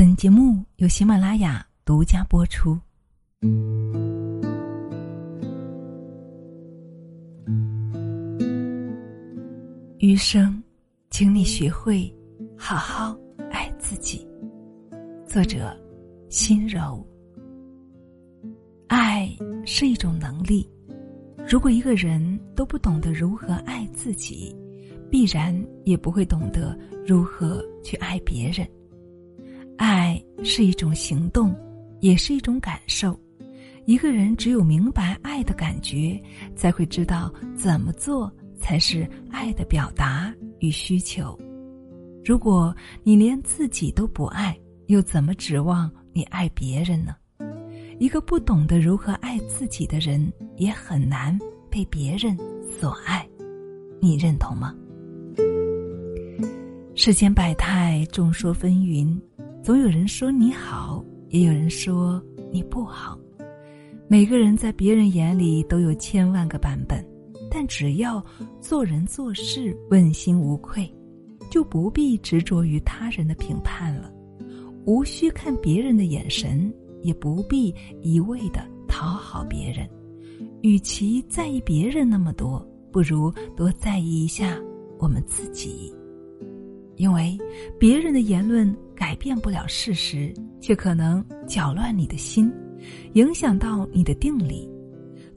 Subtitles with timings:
[0.00, 2.74] 本节目由喜马拉雅独家播出。
[9.98, 10.62] 余生，
[11.10, 12.10] 请你学会
[12.56, 13.14] 好好
[13.50, 14.26] 爱自己。
[15.26, 15.78] 作者：
[16.30, 17.06] 心柔。
[18.86, 19.30] 爱
[19.66, 20.66] 是一种能力，
[21.46, 24.56] 如果一个人都不懂得如何爱自己，
[25.10, 25.54] 必然
[25.84, 26.74] 也不会懂得
[27.06, 28.66] 如何去爱别人。
[29.80, 31.56] 爱是一种行动，
[32.00, 33.18] 也是一种感受。
[33.86, 36.22] 一个人只有明白爱的感觉，
[36.54, 38.30] 才会知道怎么做。
[38.62, 41.34] 才是爱的表达与需求。
[42.22, 44.54] 如果你连自己都不爱，
[44.88, 47.16] 又怎么指望你爱别人呢？
[47.98, 51.36] 一个不懂得如何爱自己的人，也很难
[51.70, 52.36] 被别人
[52.78, 53.26] 所爱。
[53.98, 54.74] 你认同吗？
[56.94, 59.18] 世间百态，众说纷纭，
[59.62, 63.18] 总有人说你好，也有人说你不好。
[64.08, 67.04] 每个人在别人眼里都有千万个版本。
[67.52, 68.24] 但只要
[68.60, 70.88] 做人做事问心无愧，
[71.50, 74.08] 就不必执着于他人的评判了，
[74.86, 76.72] 无需看别人的眼神，
[77.02, 79.84] 也不必一味的讨好别人。
[80.62, 84.56] 与其在意别人那么多，不如多在意一下
[85.00, 85.92] 我们自己。
[86.94, 87.36] 因为
[87.80, 92.52] 别人的言论改变不了事实，却可能搅乱你的心，
[93.14, 94.70] 影响到你的定力。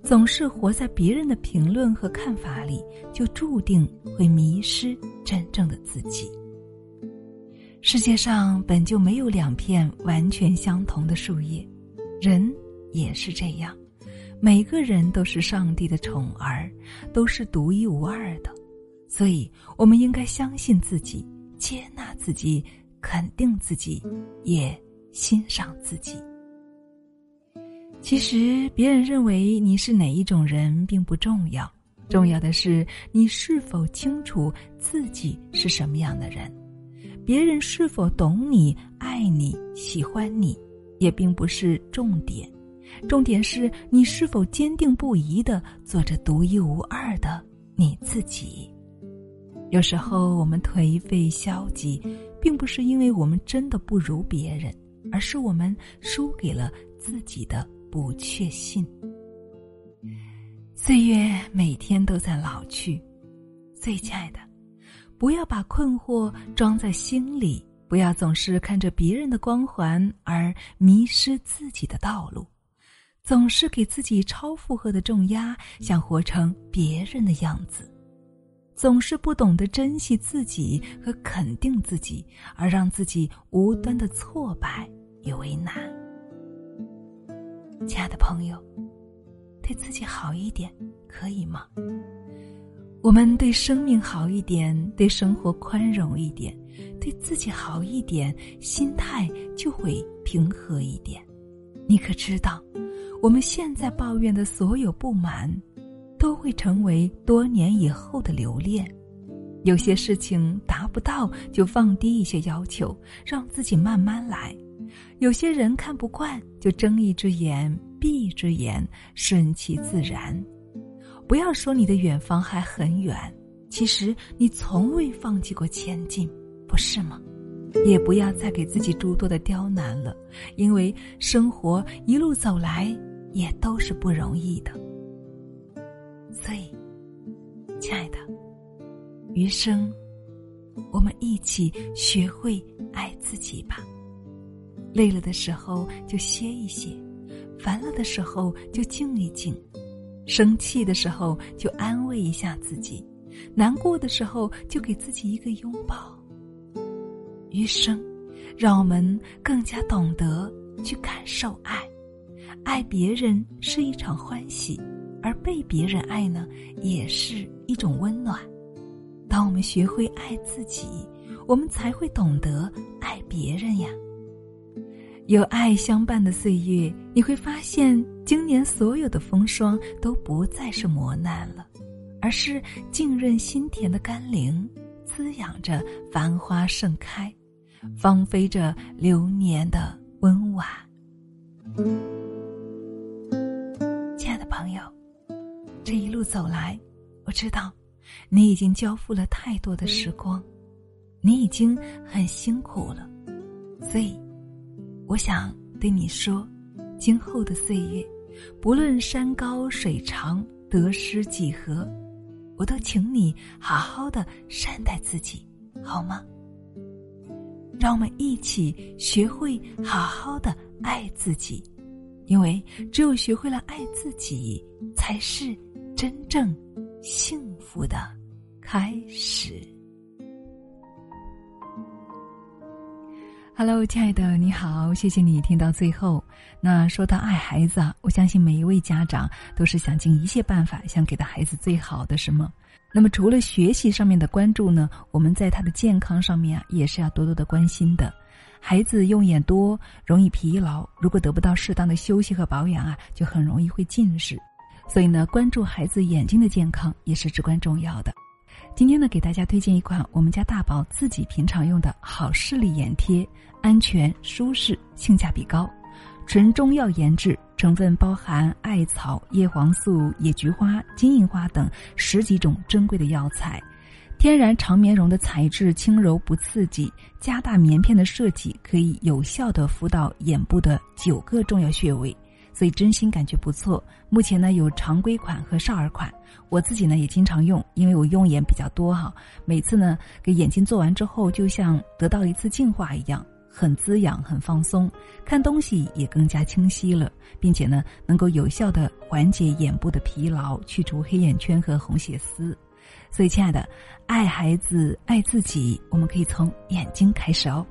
[0.04, 2.82] 总是活在别人的评论和看法里，
[3.14, 6.30] 就注定会迷失真正的自己。
[7.80, 11.66] 世界上本就没有两片完全相同的树叶，
[12.20, 12.54] 人
[12.92, 13.74] 也是这样，
[14.42, 16.70] 每个人都是上帝的宠儿，
[17.14, 18.54] 都是独一无二的，
[19.08, 21.26] 所以我们应该相信自己，
[21.58, 22.62] 接纳自己，
[23.04, 24.02] 肯定自己，
[24.46, 24.76] 也
[25.12, 26.16] 欣赏自己。
[28.02, 31.72] 其实，别人认为你是哪一种人并不重要，
[32.10, 36.52] 重要的是你是否清楚自己是什么样的人。
[37.26, 40.58] 别人是否懂你、爱你、喜欢你，
[41.00, 42.50] 也并不是重点，
[43.08, 47.42] 重点是你是否坚定不移的做着独一无二的
[47.76, 48.70] 你自己。
[49.74, 52.00] 有时候，我们颓废消极，
[52.40, 54.72] 并不是因为我们真的不如别人，
[55.12, 57.68] 而是我们输给了自己的。
[57.92, 58.88] 不确信，
[60.76, 63.02] 岁月每天都在老去，
[63.74, 64.40] 最亲爱的，
[65.18, 72.46] 不要把困惑装在心里，不要总是看着别人的光环而迷失自己的道路，
[73.24, 77.92] 总是给自己超负荷的重压，想活成别人的样子，
[78.76, 82.26] 总是不懂得珍惜自己和肯定自己，
[82.56, 84.90] 而让自己无端的挫败
[85.24, 85.74] 与为难。
[87.88, 88.58] 亲爱的朋友，
[89.62, 90.74] 对自己好一点，
[91.08, 91.68] 可以吗？
[93.02, 96.58] 我们对生命好一点，对生活宽容一点，
[97.02, 101.22] 对自己好一点，心态就会平和一点。
[101.86, 102.64] 你可知道，
[103.22, 105.54] 我们现在抱怨的所有不满，
[106.24, 108.90] 都会成为多年以后的留恋。
[109.66, 114.56] 有些事情达不到，就放低一些要求，让自己慢慢来。
[115.20, 120.42] 有些人看不惯，就睁一只眼闭一只眼，顺其自然。
[121.28, 123.18] 不要说你的远方还很远，
[123.70, 126.30] 其实你从未放弃过前进，
[126.70, 127.20] 不是吗？
[127.86, 130.16] 也不要再给自己诸多的刁难了，
[130.56, 132.98] 因为生活一路走来
[133.34, 134.72] 也都是不容易的。
[136.46, 136.70] 所以，
[137.80, 138.18] 亲爱的，
[139.34, 139.90] 余生，
[140.92, 142.62] 我们一起学会
[142.92, 143.78] 爱自己吧。
[144.94, 146.90] 累了的时候就歇一歇，
[147.58, 149.56] 烦了的时候就静一静，
[150.28, 153.04] 生气的时候就安慰一下自己，
[153.56, 156.14] 难过的时候就给自己一个拥抱。
[157.52, 158.04] 余生，
[158.58, 160.54] 让我们更加懂得
[160.84, 161.88] 去感受爱，
[162.66, 164.78] 爱别人是一场欢喜，
[165.24, 166.48] 而被别人爱呢，
[166.82, 168.38] 也是一种温暖。
[169.28, 170.86] 当我们学会爱自己，
[171.48, 173.88] 我们才会懂得爱别人呀。
[175.28, 181.66] 有爱相伴的岁月，你会发现，今年所有的风霜都不再是磨难了，
[182.22, 182.62] 而是
[182.92, 184.70] 浸润心田的甘霖，
[185.06, 185.82] 滋养着
[186.12, 187.34] 繁花盛开，
[187.96, 190.68] 芳菲着流年的温婉。
[195.94, 196.76] 这一路走来，
[197.24, 197.72] 我知道，
[198.28, 200.44] 你已经交付了太多的时光，
[201.22, 203.08] 你已经很辛苦了，
[203.80, 204.20] 所以。
[205.06, 206.48] 我想对你说，
[206.98, 208.04] 今后的岁月，
[208.60, 211.88] 不论山高水长，得失几何，
[212.58, 215.48] 我都请你好好的善待自己，
[215.84, 216.26] 好吗？
[217.80, 221.64] 让我们一起学会好好的爱自己，
[222.26, 222.60] 因为
[222.92, 224.60] 只有学会了爱自己，
[224.96, 225.56] 才是
[226.04, 226.54] 真正
[227.02, 227.96] 幸福的
[228.62, 229.54] 开始。
[233.56, 236.22] Hello，亲爱的，你好，谢谢你听到最后。
[236.60, 242.52] 那说到爱孩子啊，我相信每一位家长都是想尽一切办法，想给到孩子最好的什么。
[242.94, 248.14] 那么除了学习上面的关注呢，我们在他的健康上面啊，也是要多多的关心的。
[248.60, 254.38] 孩子用眼多，容易疲劳，如果得不到适当的休息和保养啊，就很容易会近视。
[254.88, 258.14] 所以呢，关注孩子眼睛的健康也是至关重要的。
[258.76, 263.28] 今天呢，给大家推荐一款我们家大宝自己平常用的好视力眼贴，
[263.62, 265.70] 安全、舒适、性价比高，
[266.26, 273.62] 纯中药研制，成分包含艾草、叶黄素、野菊花、金银花等十几种珍贵的药材，
[274.18, 282.16] 天然长棉绒的材质轻柔不刺激，加大棉片的设计可以有效的敷到眼部的九个重要穴位。
[282.54, 283.84] 所以真心感觉不错。
[284.10, 286.14] 目前呢有常规款和少儿款，
[286.50, 289.14] 我自己呢也经常用，因为我用眼比较多哈。
[289.44, 294.90] 每次呢给眼睛做完之后，就像得到一次净化一样，很滋养，很放松，
[295.26, 302.56] 看东西也更加清晰了，并且呢能够有效的缓解眼部的疲劳，去除黑眼圈和红血丝。
[303.10, 303.68] 所以亲爱的，
[304.08, 307.66] 爱孩子爱自己，我们可以从眼睛开始哦。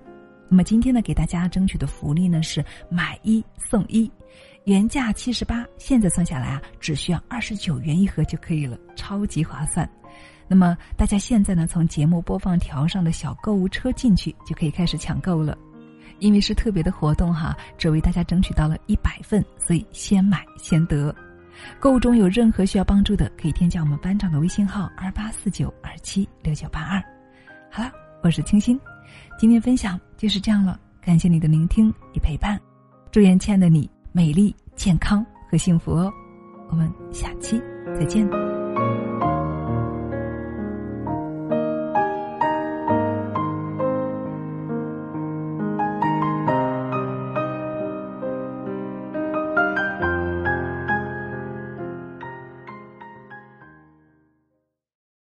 [0.53, 4.13] 那么今天呢给大家争取的福利呢是买一送一。
[4.65, 9.91] 原价七十八，现在算下来啊，只需要二十九元一盒就可以了，超级划算。
[10.47, 15.57] 那么大家现在呢，从节目播放条上的小购物车进去，就可以开始抢购了。
[16.19, 21.17] 因为是特别的活动哈，只为大家争取到了一百份，所以先买先得。
[21.81, 27.03] 购物中有任何需要帮助的，可以添加我们班长的微信号二八四九二七六九八二。
[27.71, 27.91] 好了，
[28.23, 28.79] 我是清新，
[29.37, 32.61] 今天分享就是这样了，感谢你的聆听与陪伴，
[33.11, 33.91] 祝愿亲爱的你。
[34.15, 36.13] 美丽、健康和幸福哦！
[36.69, 37.59] 我们下期
[37.95, 38.52] 再见。